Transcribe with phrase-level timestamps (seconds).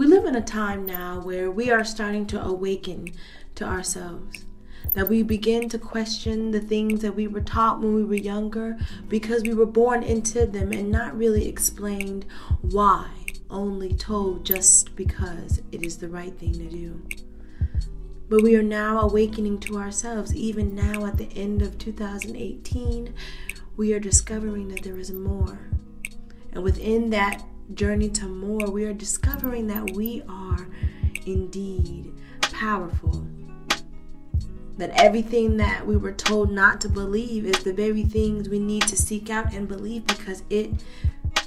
[0.00, 3.12] We live in a time now where we are starting to awaken
[3.54, 4.46] to ourselves.
[4.94, 8.78] That we begin to question the things that we were taught when we were younger
[9.08, 12.24] because we were born into them and not really explained
[12.62, 13.10] why,
[13.50, 17.02] only told just because it is the right thing to do.
[18.30, 20.34] But we are now awakening to ourselves.
[20.34, 23.12] Even now, at the end of 2018,
[23.76, 25.58] we are discovering that there is more.
[26.54, 27.44] And within that
[27.74, 30.68] journey to more, we are discovering that we are
[31.26, 33.26] indeed powerful.
[34.76, 38.82] That everything that we were told not to believe is the very things we need
[38.88, 40.70] to seek out and believe because it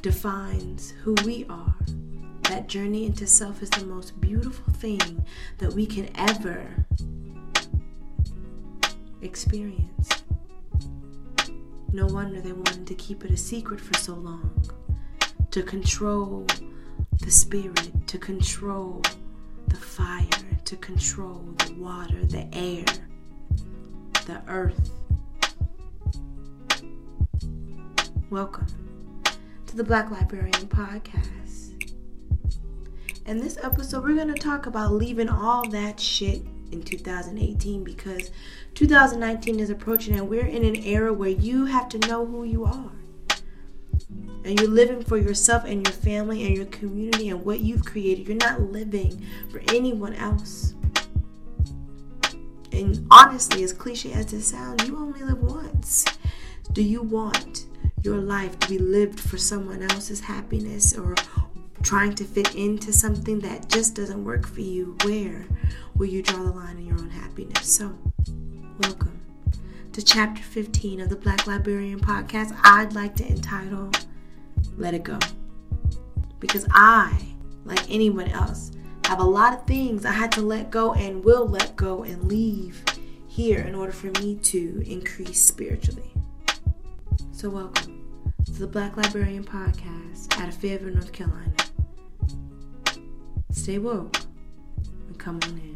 [0.02, 1.76] defines who we are.
[2.44, 5.26] That journey into self is the most beautiful thing
[5.58, 6.86] that we can ever
[9.22, 10.24] experience.
[11.92, 14.83] No wonder they wanted to keep it a secret for so long.
[15.54, 16.48] To control
[17.20, 19.04] the spirit, to control
[19.68, 20.26] the fire,
[20.66, 22.86] to control the water, the air,
[24.26, 24.90] the earth.
[28.32, 28.66] Welcome
[29.68, 31.94] to the Black Librarian Podcast.
[33.28, 36.42] In this episode, we're going to talk about leaving all that shit
[36.72, 38.32] in 2018 because
[38.74, 42.66] 2019 is approaching and we're in an era where you have to know who you
[42.66, 42.90] are.
[44.44, 48.28] And you're living for yourself and your family and your community and what you've created.
[48.28, 50.74] You're not living for anyone else.
[52.72, 56.06] And honestly, as cliche as it sounds, you only live once.
[56.74, 57.68] Do you want
[58.02, 61.16] your life to be lived for someone else's happiness or
[61.84, 65.46] trying to fit into something that just doesn't work for you, where
[65.96, 67.76] will you draw the line in your own happiness?
[67.76, 67.94] So,
[68.80, 69.22] welcome
[69.92, 72.58] to chapter 15 of the Black Librarian podcast.
[72.64, 73.92] I'd like to entitle
[74.78, 75.20] Let It Go.
[76.40, 77.36] Because I,
[77.66, 78.72] like anyone else,
[79.06, 82.24] have a lot of things I had to let go and will let go and
[82.28, 82.84] leave
[83.28, 86.12] here in order for me to increase spiritually.
[87.32, 88.04] So, welcome
[88.46, 91.54] to the Black Librarian Podcast out of Fayetteville, North Carolina.
[93.52, 94.18] Stay woke
[95.08, 95.73] and come on in.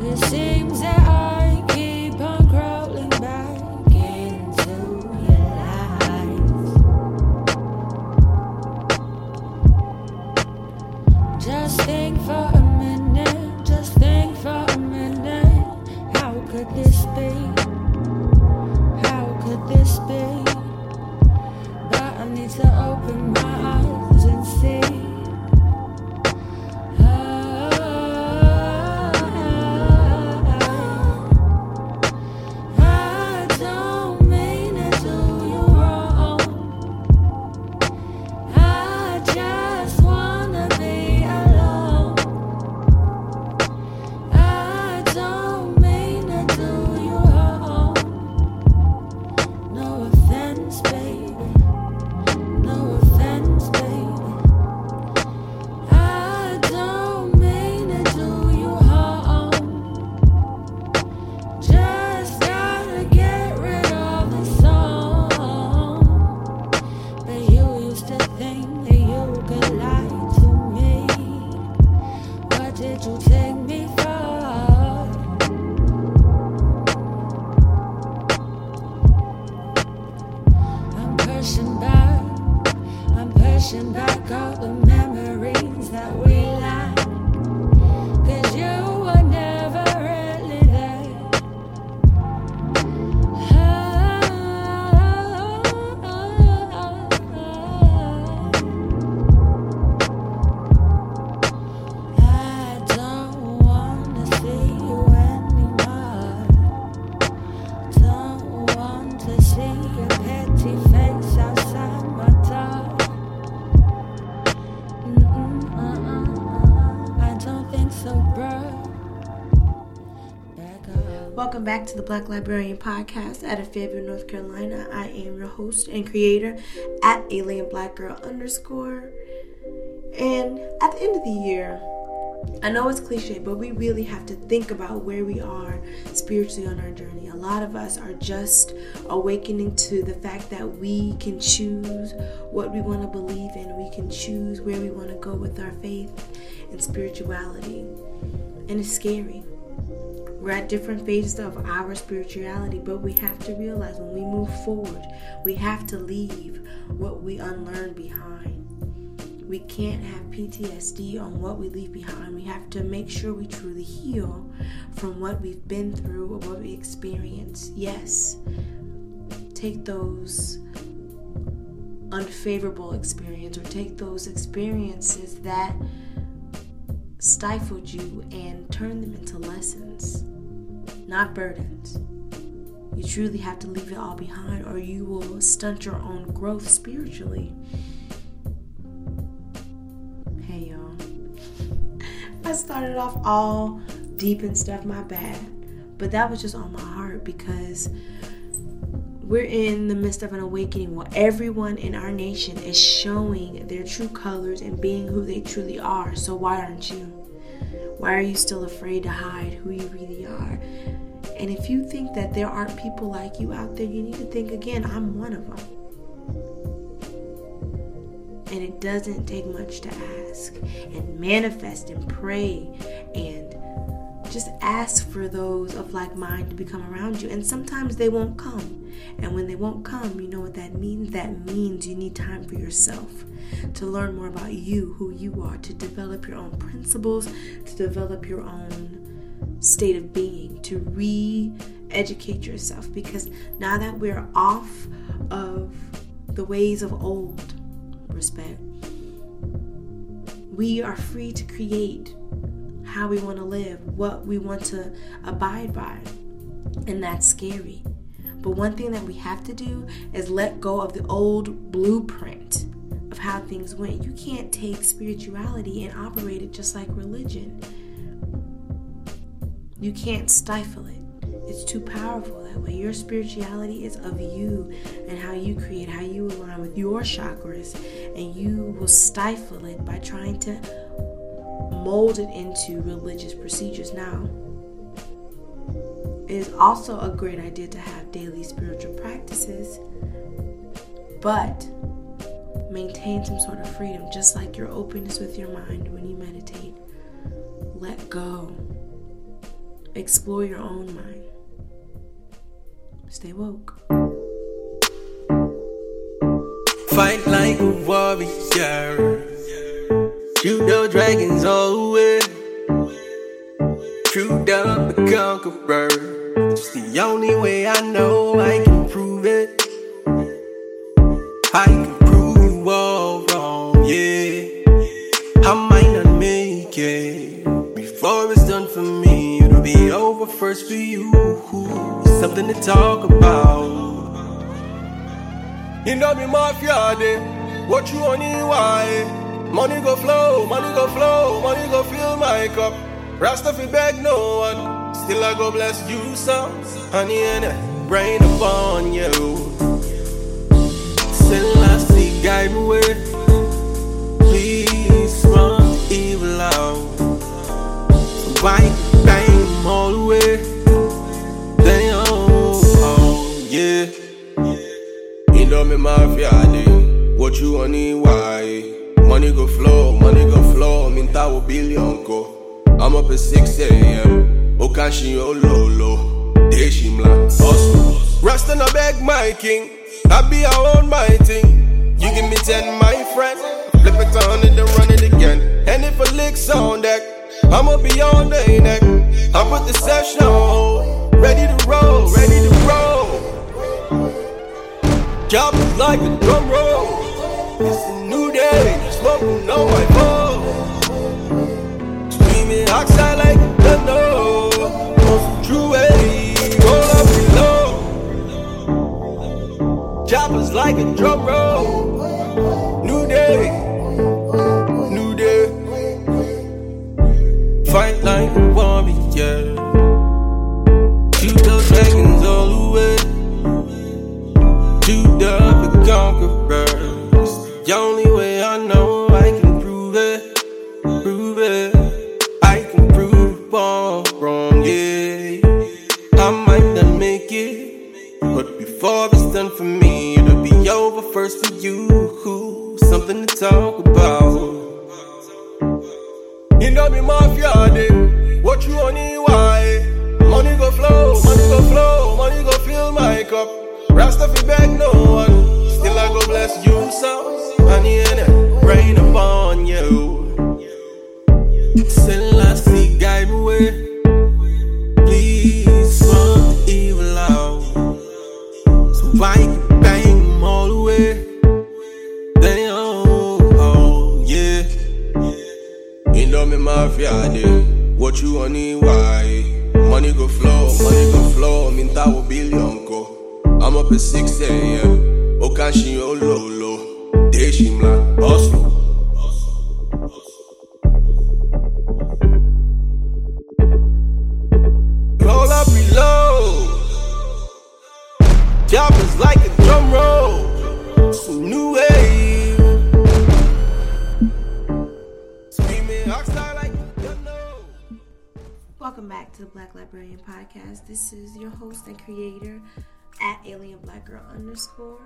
[0.00, 0.97] It seems.
[121.36, 124.88] Welcome back to the Black Librarian Podcast out of Fayetteville, North Carolina.
[124.90, 126.56] I am your host and creator
[127.02, 129.10] at Alien Black Girl underscore.
[130.18, 131.78] And at the end of the year,
[132.62, 135.78] I know it's cliche, but we really have to think about where we are
[136.14, 137.27] spiritually on our journey.
[137.38, 138.74] A lot of us are just
[139.08, 142.12] awakening to the fact that we can choose
[142.50, 145.60] what we want to believe in, we can choose where we want to go with
[145.60, 146.10] our faith
[146.72, 147.82] and spirituality.
[148.68, 149.44] And it's scary.
[150.40, 154.52] We're at different phases of our spirituality, but we have to realize when we move
[154.64, 155.06] forward,
[155.44, 158.67] we have to leave what we unlearned behind.
[159.48, 162.34] We can't have PTSD on what we leave behind.
[162.34, 164.46] We have to make sure we truly heal
[164.92, 167.72] from what we've been through or what we experienced.
[167.74, 168.36] Yes,
[169.54, 170.58] take those
[172.12, 175.74] unfavorable experience or take those experiences that
[177.18, 180.24] stifled you and turn them into lessons,
[181.08, 181.98] not burdens.
[182.94, 186.68] You truly have to leave it all behind, or you will stunt your own growth
[186.68, 187.54] spiritually.
[192.48, 193.78] I started off all
[194.16, 195.38] deep and stuff, my bad.
[195.98, 197.90] But that was just on my heart because
[199.20, 203.84] we're in the midst of an awakening where everyone in our nation is showing their
[203.84, 206.16] true colors and being who they truly are.
[206.16, 207.04] So why aren't you?
[207.98, 210.58] Why are you still afraid to hide who you really are?
[211.38, 214.24] And if you think that there aren't people like you out there, you need to
[214.24, 214.86] think again.
[214.86, 216.57] I'm one of them.
[218.50, 219.90] And it doesn't take much to
[220.30, 222.68] ask and manifest and pray
[223.14, 223.54] and
[224.30, 227.30] just ask for those of like mind to become around you.
[227.30, 228.92] And sometimes they won't come.
[229.18, 231.10] And when they won't come, you know what that means?
[231.10, 233.24] That means you need time for yourself
[233.74, 237.28] to learn more about you, who you are, to develop your own principles,
[237.64, 241.52] to develop your own state of being, to re
[241.90, 242.92] educate yourself.
[242.92, 244.86] Because now that we're off
[245.30, 245.74] of
[246.34, 247.54] the ways of old,
[248.08, 248.60] respect,
[250.52, 252.14] we are free to create
[252.84, 254.92] how we want to live, what we want to
[255.24, 255.98] abide by.
[256.86, 257.82] And that's scary.
[258.40, 262.66] But one thing that we have to do is let go of the old blueprint
[263.10, 264.04] of how things went.
[264.04, 267.60] You can't take spirituality and operate it just like religion.
[269.80, 270.97] You can't stifle it.
[271.58, 272.72] It's too powerful that way.
[272.72, 274.72] Your spirituality is of you
[275.08, 277.74] and how you create, how you align with your chakras,
[278.14, 280.52] and you will stifle it by trying to
[281.72, 283.92] mold it into religious procedures.
[283.92, 284.30] Now,
[286.28, 289.80] it is also a great idea to have daily spiritual practices,
[291.20, 291.68] but
[292.70, 296.76] maintain some sort of freedom, just like your openness with your mind when you meditate.
[297.74, 298.54] Let go.
[299.96, 301.24] Explore your own mind.
[303.10, 303.72] Stay woke.
[306.90, 309.24] Fight like a warrior.
[310.42, 312.20] Shoot the dragons all the way.
[314.12, 315.88] True up the conqueror.
[316.52, 319.62] It's the only way I know I can prove it.
[321.54, 324.64] I can prove you all wrong, yeah.
[325.48, 329.40] I might not make it before it's done for me.
[329.40, 331.17] It'll be over first for you.
[332.18, 333.68] Something to talk about.
[335.86, 337.20] You know me mafia day.
[337.68, 339.04] What you want why?
[339.52, 342.74] Money go flow, money go flow, money go fill my cup.
[343.20, 344.94] Rasta fi beg no one.
[344.96, 346.50] Still I go bless you some.
[346.90, 347.54] Honey and I
[347.86, 349.12] rain upon you.
[351.12, 353.17] Still I see guide me.
[365.88, 367.16] Mafia day.
[367.16, 367.72] What you want
[368.04, 368.62] why?
[369.08, 370.90] Money go flow, money go flow.
[370.90, 372.62] Minta o billion go.
[372.78, 374.58] I'm up at 6 a.m.
[374.58, 376.34] Okashi oh, o lolo.
[376.50, 377.08] Deshimla.
[377.24, 377.96] Hustle.
[378.22, 379.70] Rasta no beg my king.
[380.10, 381.96] I be our own my thing.
[381.98, 383.38] You give me 10, my friend.
[383.82, 385.40] Flip it on and run it again.
[385.68, 387.02] And if a lick's on deck,
[387.44, 388.82] I'ma be on the neck.
[389.34, 391.10] I put the session on.
[391.12, 392.98] Ready to roll, ready to roll.
[395.28, 396.86] Job is like a drum roll.
[397.60, 400.40] It's a new day, smoking on my phone.
[402.10, 404.08] Screaming oxide like a thunder.
[405.04, 407.66] Most true way, roll up below.
[410.08, 411.77] Choppers like a drum roll.
[514.48, 515.00] Underscore.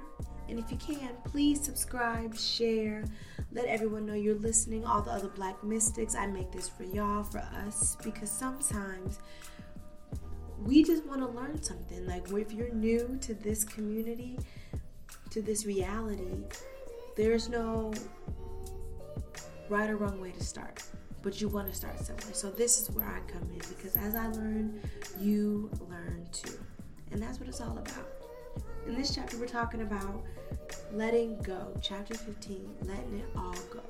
[0.49, 3.04] And if you can, please subscribe, share,
[3.52, 4.84] let everyone know you're listening.
[4.84, 9.18] All the other Black Mystics, I make this for y'all, for us, because sometimes
[10.64, 12.06] we just want to learn something.
[12.06, 14.38] Like if you're new to this community,
[15.30, 16.44] to this reality,
[17.16, 17.92] there's no
[19.68, 20.84] right or wrong way to start,
[21.22, 22.34] but you want to start somewhere.
[22.34, 24.80] So this is where I come in because as I learn,
[25.18, 26.58] you learn too.
[27.11, 28.22] And that's what it's all about.
[28.87, 30.25] In this chapter, we're talking about
[30.93, 31.73] letting go.
[31.81, 33.81] Chapter 15, letting it all go.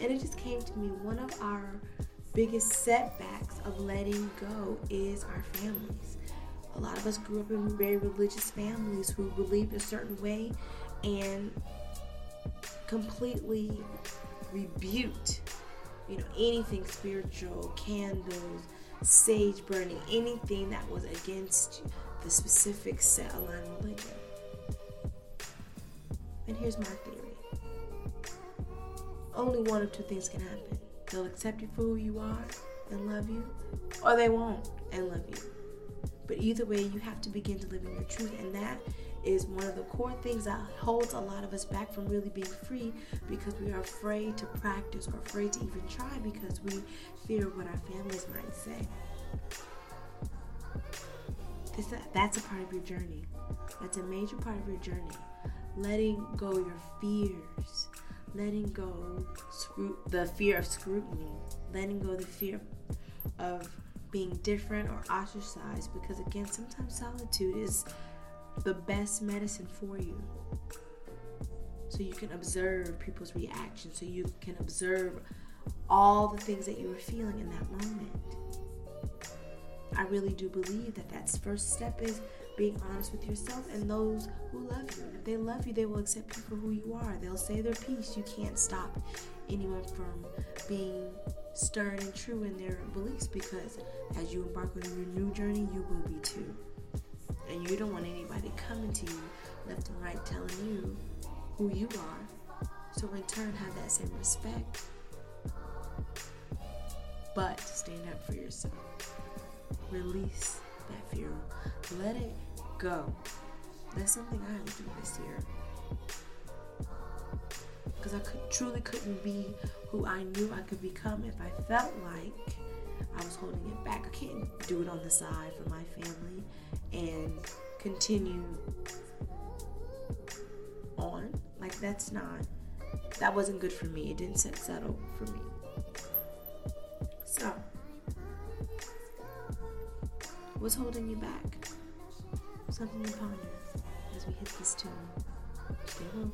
[0.00, 1.80] And it just came to me one of our
[2.34, 6.18] biggest setbacks of letting go is our families.
[6.76, 10.52] A lot of us grew up in very religious families who believed a certain way
[11.02, 11.50] and
[12.86, 13.76] completely
[14.52, 15.40] rebuked,
[16.08, 18.62] you know, anything spiritual, candles,
[19.02, 21.82] sage burning, anything that was against
[22.24, 24.10] the specific set aligned religion.
[26.48, 27.20] And here's my theory
[29.34, 30.78] only one of two things can happen
[31.10, 32.44] they'll accept you for who you are
[32.90, 33.44] and love you,
[34.02, 35.36] or they won't and love you.
[36.26, 38.80] But either way, you have to begin to live in your truth, and that
[39.24, 42.30] is one of the core things that holds a lot of us back from really
[42.30, 42.92] being free
[43.28, 46.82] because we are afraid to practice or afraid to even try because we
[47.26, 48.86] fear what our families might say.
[52.12, 53.24] That's a part of your journey.
[53.80, 55.10] That's a major part of your journey.
[55.76, 57.88] Letting go your fears,
[58.34, 61.32] letting go scru- the fear of scrutiny,
[61.72, 62.60] letting go the fear
[63.38, 63.68] of
[64.12, 67.84] being different or ostracized because again sometimes solitude is
[68.62, 70.22] the best medicine for you.
[71.88, 73.98] So you can observe people's reactions.
[73.98, 75.20] So you can observe
[75.90, 78.12] all the things that you were feeling in that moment
[79.96, 82.20] i really do believe that that's first step is
[82.56, 85.98] being honest with yourself and those who love you if they love you they will
[85.98, 88.96] accept you for who you are they'll say their piece you can't stop
[89.50, 90.24] anyone from
[90.68, 91.04] being
[91.54, 93.78] stern and true in their beliefs because
[94.20, 96.54] as you embark on your new journey you will be too
[97.50, 99.20] and you don't want anybody coming to you
[99.68, 100.96] left and right telling you
[101.56, 102.66] who you are.
[102.92, 104.82] So in turn, have that same respect.
[107.34, 108.93] But stand up for yourself.
[109.90, 110.60] Release
[110.90, 111.30] that fear.
[112.02, 112.34] Let it
[112.78, 113.14] go.
[113.96, 115.38] That's something I had to do this year.
[117.96, 119.46] Because I could, truly couldn't be
[119.88, 122.56] who I knew I could become if I felt like
[123.16, 124.04] I was holding it back.
[124.06, 126.42] I can't do it on the side for my family
[126.92, 127.38] and
[127.78, 128.42] continue
[130.98, 131.32] on.
[131.60, 132.40] Like that's not
[133.18, 134.10] that wasn't good for me.
[134.10, 135.38] It didn't set settle for me.
[137.24, 137.52] So
[140.64, 141.68] what's holding you back?
[142.70, 143.36] Something to ponder
[144.16, 144.90] as we hit this tune.
[145.84, 146.32] Stay woke.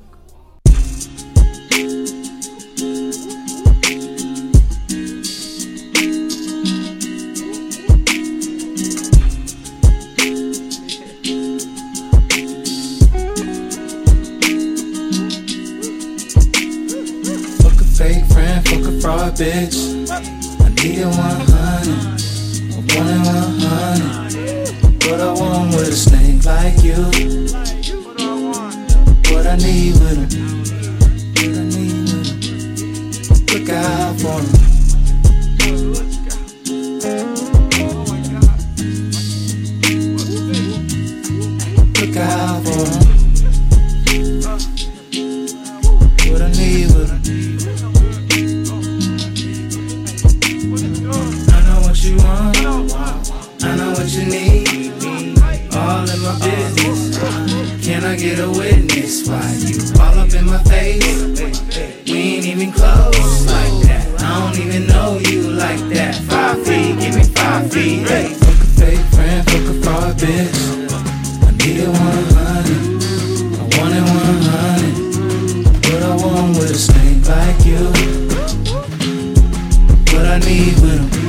[17.57, 20.00] Fuck a fake friend, fuck a fraud bitch.
[58.11, 61.39] Witness why you all up in my face.
[62.05, 64.05] We ain't even close like that.
[64.19, 66.15] I don't even know you like that.
[66.27, 68.05] Five feet, give me five feet.
[68.05, 70.91] Hey, fuck a fake friend, fuck a fraud bitch.
[71.41, 72.91] I need it 100.
[73.55, 75.93] I want it 100.
[75.93, 77.83] What I want with a snake like you.
[80.13, 81.20] What I need with him.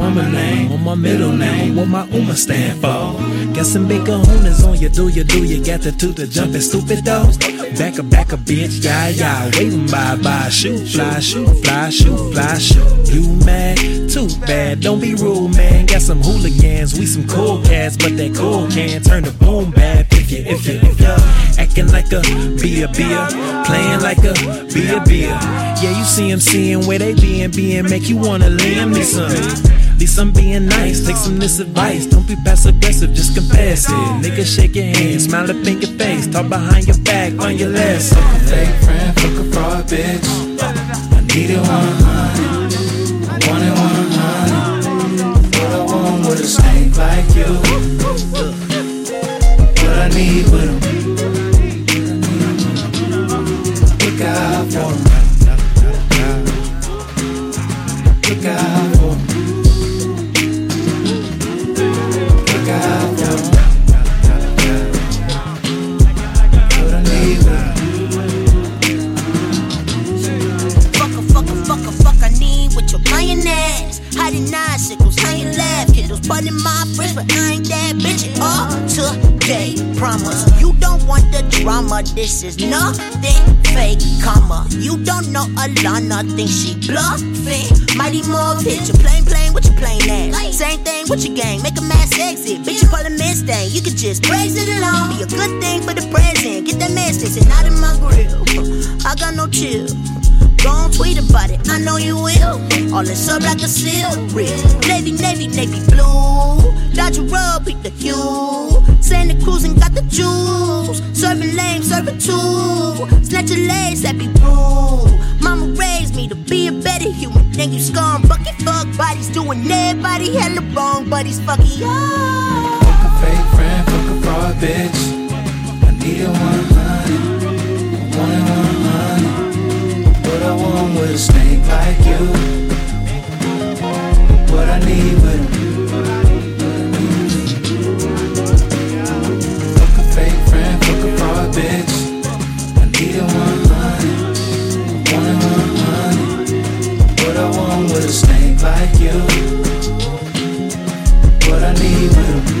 [0.00, 3.14] Mama name my middle name, what my Uma stand for.
[3.54, 5.64] Got some big kahunas on you, do you, do you?
[5.64, 7.30] Got the tooth to jumping stupid though.
[7.78, 9.50] Back a back a bitch, yeah, yeah.
[9.56, 13.14] Waving bye bye, shoot, fly, shoot, fly, shoot, fly, shoot.
[13.14, 13.78] You mad?
[14.10, 15.86] Too bad, don't be rude, man.
[15.86, 20.08] Got some hooligans, we some cool cats, but that cool can turn the boom bad.
[20.10, 22.22] If you, if you, if you acting like a
[22.60, 23.26] beer, beer,
[23.64, 24.34] playing like a
[24.66, 25.38] be beer, beer.
[25.78, 29.79] Yeah, you see them seeing where they being, being, make you wanna lend me some.
[30.00, 32.06] Least I'm being nice, take some this advice.
[32.06, 33.92] Don't be passive aggressive, just confess it.
[34.22, 37.68] Nigga, shake your hand, smile up in your face, talk behind your back, on your
[37.68, 38.14] last.
[38.14, 40.26] Fuck a fake friend, fuck a fraud bitch.
[41.12, 41.68] I need it 100,
[43.28, 44.30] I want it 100.
[45.60, 47.60] What I want with a snake like you.
[49.84, 51.04] What I need with him.
[54.00, 55.10] Look out for him.
[58.30, 58.69] Look out
[93.94, 95.16] just praise it along.
[95.16, 96.66] Be a good thing for the present.
[96.66, 98.42] Get that mess fixed and out in my grill.
[99.06, 99.86] I got no chill.
[100.56, 102.60] Don't tweet about it, I know you will.
[102.94, 104.10] All this up like a seal.
[104.86, 106.60] Navy, navy, navy blue.
[106.92, 108.84] Dodge a rub, beat the hue.
[109.00, 111.00] Santa Cruz and got the juice.
[111.18, 113.24] Serving lame, serving two.
[113.24, 115.42] Snatch your legs, that be rude.
[115.42, 117.50] Mama raised me to be a better human.
[117.52, 119.28] Then you scum, bucket fuck bodies.
[119.30, 122.59] Doing everybody hella wrong, buddies fucking you.
[124.60, 125.00] Bitch.
[125.82, 126.36] I need it 100.
[127.40, 130.26] I want it 100.
[130.26, 132.20] What I want with a snake like you.
[134.52, 135.44] What I need with.
[139.78, 141.94] Fuck a fake friend, fuck a bitch.
[142.76, 143.72] I need it 100.
[144.92, 146.60] I want it 100.
[147.22, 149.16] What I want with a snake like you.
[151.48, 152.59] What I need with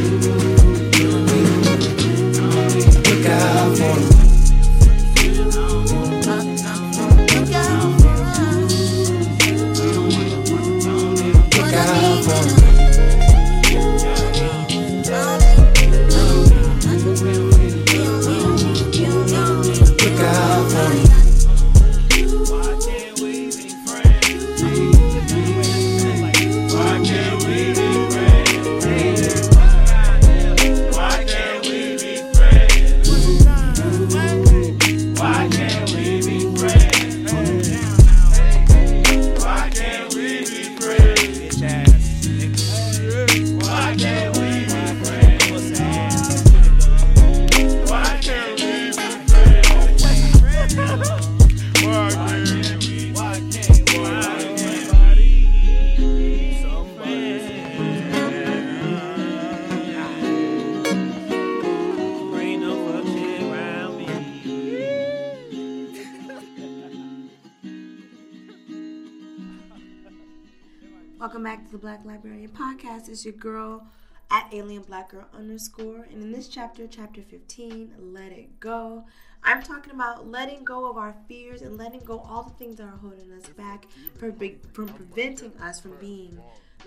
[72.90, 73.08] Podcast.
[73.08, 73.86] It's your girl
[74.30, 76.06] at Alien Black Girl underscore.
[76.10, 79.04] And in this chapter, chapter 15, Let It Go,
[79.42, 82.84] I'm talking about letting go of our fears and letting go all the things that
[82.84, 83.86] are holding us back
[84.18, 84.32] from,
[84.72, 86.38] from preventing us from being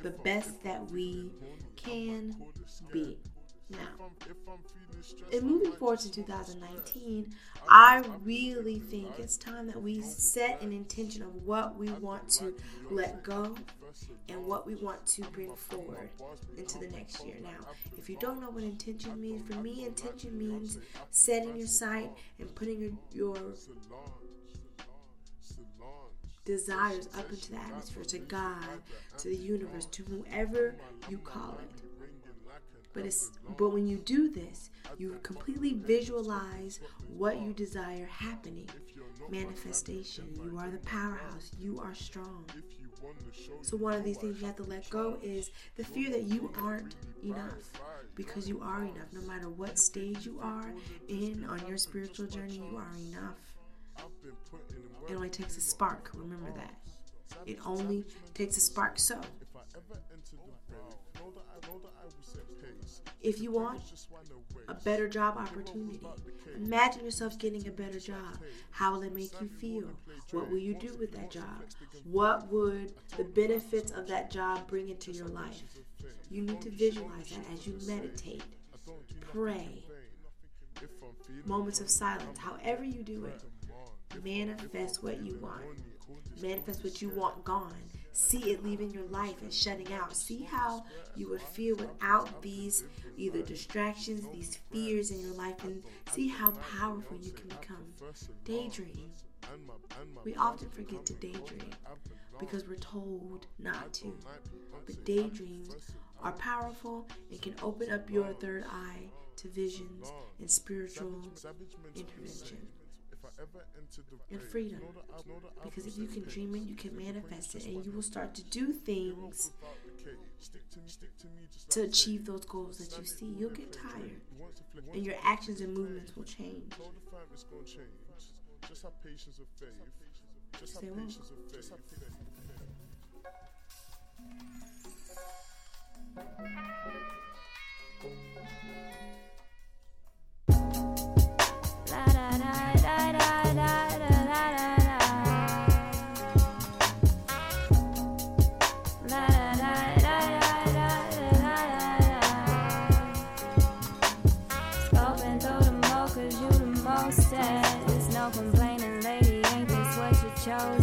[0.02, 1.32] the best that we
[1.76, 2.36] can
[2.92, 3.18] be.
[3.74, 4.12] Now,
[5.32, 7.34] in moving forward to 2019,
[7.70, 12.54] I really think it's time that we set an intention of what we want to
[12.90, 13.56] let go
[14.30, 16.10] and what we want to bring forward
[16.58, 17.36] into the next year.
[17.42, 20.78] Now, if you don't know what intention means, for me, intention means
[21.12, 23.54] setting your sight and putting your, your
[26.46, 28.66] desires up into the atmosphere to God,
[29.18, 30.76] to the universe, to whoever
[31.10, 31.93] you call it.
[32.94, 38.70] But it's but when you do this, you completely visualize what you desire happening.
[39.30, 40.26] Manifestation.
[40.44, 41.52] You are the powerhouse.
[41.60, 42.46] You are strong.
[43.62, 46.52] So one of these things you have to let go is the fear that you
[46.62, 47.72] aren't enough.
[48.16, 49.12] Because you are enough.
[49.12, 50.72] No matter what stage you are
[51.08, 53.40] in on your spiritual journey, you are enough.
[55.10, 56.12] It only takes a spark.
[56.14, 56.76] Remember that.
[57.46, 59.00] It only takes a spark.
[59.00, 59.20] So,
[63.22, 63.82] if you want
[64.68, 66.06] a better job opportunity,
[66.56, 68.38] imagine yourself getting a better job.
[68.72, 69.90] How will it make you feel?
[70.32, 71.64] What will you do with that job?
[72.04, 75.64] What would the benefits of that job bring into your life?
[76.30, 78.44] You need to visualize that as you meditate,
[79.22, 79.84] pray,
[81.46, 83.42] moments of silence, however you do it.
[84.24, 85.64] Manifest what you want.
[86.42, 87.74] Manifest what you want gone.
[88.14, 90.16] See it leaving your life and shutting out.
[90.16, 92.84] See how you would feel without these
[93.18, 97.86] either distractions, these fears in your life, and see how powerful you can become.
[98.46, 99.12] Daydream.
[100.24, 101.72] We often forget to daydream
[102.40, 104.16] because we're told not to.
[104.86, 105.76] But daydreams
[106.22, 111.22] are powerful and can open up your third eye to visions and spiritual
[111.96, 112.68] intervention
[114.30, 114.80] and freedom.
[115.64, 118.44] Because if you can dream it, you can manifest it, and you will start to
[118.44, 119.52] do things
[121.70, 123.26] to achieve those goals that you see.
[123.38, 124.22] You'll get tired,
[124.94, 126.74] and your actions and movements will change.
[128.68, 129.70] Just have patience of faith.
[130.60, 131.72] Just have patience of faith.
[156.14, 160.83] Cause you the most sad There's no complaining, lady Ain't this what you chose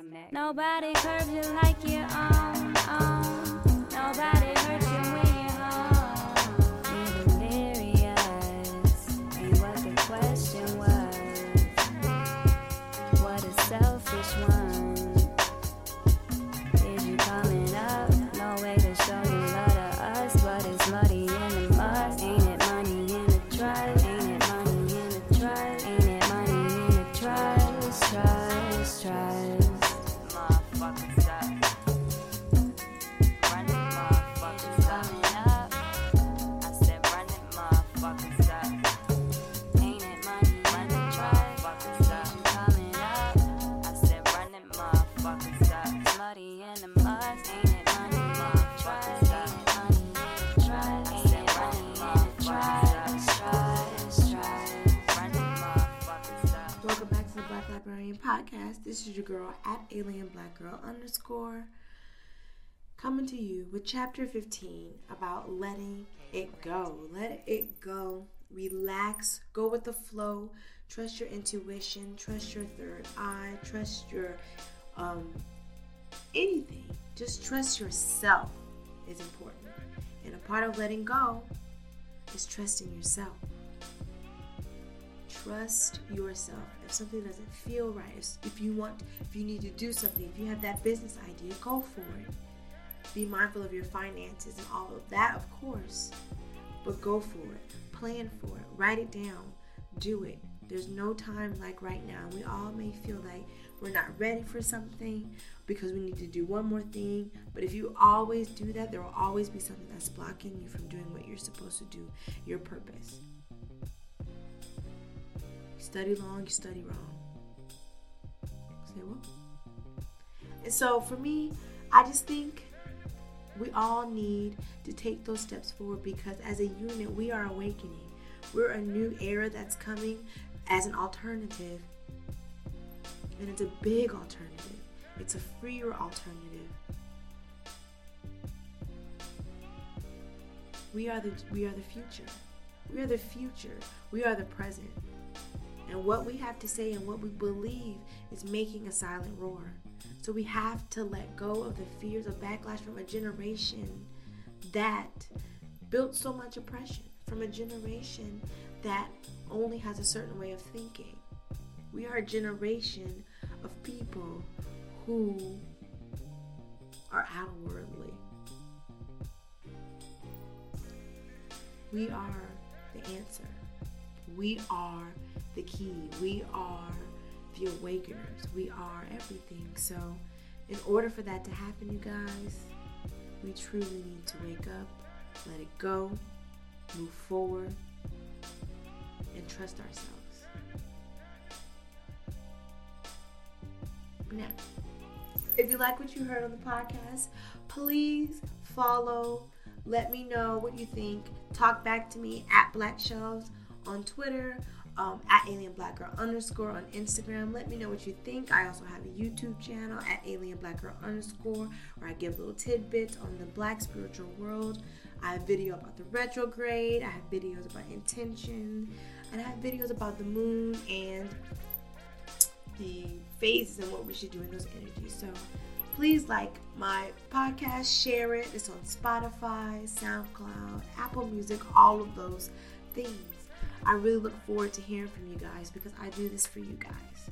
[0.33, 3.85] Nobody curves you like you own, own.
[3.91, 4.80] Nobody hurts
[60.61, 61.65] Girl underscore
[62.95, 66.97] coming to you with chapter 15 about letting it go.
[67.11, 68.27] Let it go.
[68.53, 69.39] Relax.
[69.53, 70.51] Go with the flow.
[70.87, 72.13] Trust your intuition.
[72.15, 73.53] Trust your third eye.
[73.63, 74.37] Trust your
[74.97, 75.33] um
[76.35, 76.85] anything.
[77.15, 78.51] Just trust yourself
[79.09, 79.73] is important.
[80.25, 81.41] And a part of letting go
[82.35, 83.33] is trusting yourself.
[85.43, 86.59] Trust yourself.
[86.85, 90.39] If something doesn't feel right, if, you want, if you need to do something, if
[90.39, 92.33] you have that business idea, go for it.
[93.15, 96.11] Be mindful of your finances and all of that, of course.
[96.85, 97.91] But go for it.
[97.91, 98.63] Plan for it.
[98.77, 99.51] Write it down.
[99.99, 100.37] Do it.
[100.67, 102.29] There's no time like right now.
[102.33, 103.43] We all may feel like
[103.81, 105.29] we're not ready for something
[105.65, 107.31] because we need to do one more thing.
[107.53, 110.87] But if you always do that, there will always be something that's blocking you from
[110.87, 112.09] doing what you're supposed to do,
[112.45, 113.19] your purpose.
[115.91, 117.15] Study long, you study wrong.
[118.85, 119.25] Say what?
[120.63, 121.51] And so for me,
[121.91, 122.63] I just think
[123.59, 127.99] we all need to take those steps forward because as a unit, we are awakening.
[128.53, 130.19] We're a new era that's coming
[130.69, 131.81] as an alternative.
[133.41, 134.79] And it's a big alternative,
[135.19, 136.69] it's a freer alternative.
[140.93, 142.31] We are the we are the future.
[142.95, 143.77] We are the future.
[144.11, 144.89] We are the present.
[145.91, 147.97] And what we have to say and what we believe
[148.31, 149.73] is making a silent roar.
[150.21, 154.05] So we have to let go of the fears of backlash from a generation
[154.71, 155.27] that
[155.89, 158.41] built so much oppression, from a generation
[158.83, 159.09] that
[159.51, 161.17] only has a certain way of thinking.
[161.93, 163.25] We are a generation
[163.63, 164.41] of people
[165.05, 165.59] who
[167.11, 168.13] are outwardly.
[171.91, 172.49] We are
[172.93, 173.43] the answer.
[174.37, 175.11] We are
[175.55, 175.93] the key.
[176.21, 176.93] We are
[177.59, 178.47] the awakeners.
[178.55, 179.67] We are everything.
[179.75, 179.95] So,
[180.69, 182.59] in order for that to happen, you guys,
[183.43, 184.87] we truly need to wake up,
[185.49, 186.11] let it go,
[186.97, 187.73] move forward,
[189.35, 190.17] and trust ourselves.
[194.31, 194.47] Now,
[195.57, 197.27] if you like what you heard on the podcast,
[197.67, 198.41] please
[198.75, 199.43] follow.
[199.85, 201.25] Let me know what you think.
[201.53, 203.49] Talk back to me at Black Shelves
[203.85, 204.57] on Twitter,
[204.97, 207.53] um, at Alien Black Girl underscore on Instagram.
[207.53, 208.53] Let me know what you think.
[208.53, 212.53] I also have a YouTube channel at Alien Black Girl underscore where I give little
[212.53, 214.83] tidbits on the Black spiritual world.
[215.23, 217.03] I have video about the retrograde.
[217.03, 218.89] I have videos about intention,
[219.31, 221.29] and I have videos about the moon and
[222.79, 223.05] the
[223.39, 225.13] phases and what we should do in those energies.
[225.13, 225.27] So
[225.95, 228.47] please like my podcast, share it.
[228.53, 232.49] It's on Spotify, SoundCloud, Apple Music, all of those
[232.93, 233.30] things.
[233.85, 236.77] I really look forward to hearing from you guys because I do this for you
[236.79, 237.29] guys.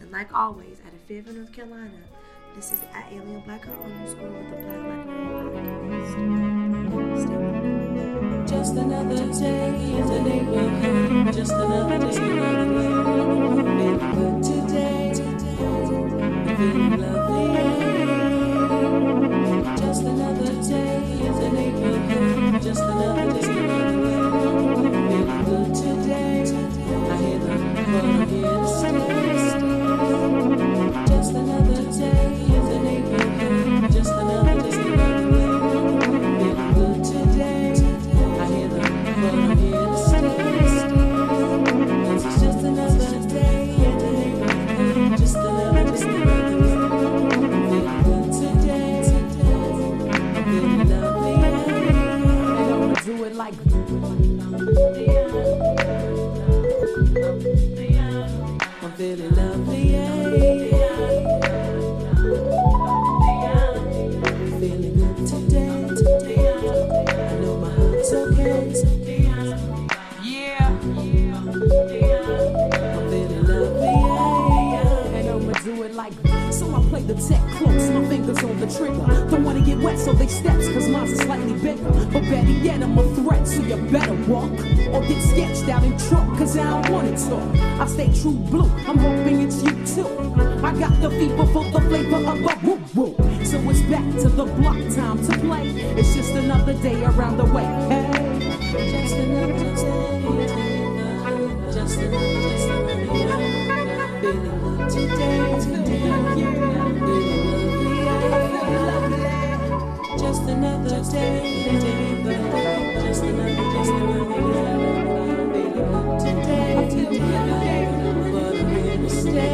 [0.00, 1.90] And like always, out of Fayetteville, North Carolina,
[2.54, 6.10] this is at Alien Black Girl underscore with the Black Black Podcast.
[6.10, 8.48] Stay tuned.
[8.48, 11.34] Just another day in the neighborhood.
[11.34, 12.28] Just another day, day.
[13.68, 15.12] Feeling good today.
[16.56, 18.07] Feeling lovely.
[78.76, 79.28] Trigger.
[79.30, 81.90] Don't wanna get wet, so they steps, cause mine's are slightly bigger.
[82.12, 84.52] But better yet, I'm a threat, so you better walk.
[84.92, 87.56] Or get sketched out in chalk, cause I don't wanna talk.
[87.80, 90.08] I stay true blue, I'm hoping it's you too.
[90.62, 93.14] I got the fever for the flavor of a woo woo.
[93.44, 95.68] So it's back to the block, time to play.
[95.96, 97.64] It's just another day around the way.
[97.88, 98.28] Hey.
[98.90, 99.98] Just another day.
[101.72, 103.68] Just another, just another day.
[104.20, 105.38] Feeling today.
[105.60, 106.37] Feeling
[110.28, 114.78] just another just day, day, day, day, just another, just another day.
[116.20, 119.48] Today, today, but I'm gonna stay.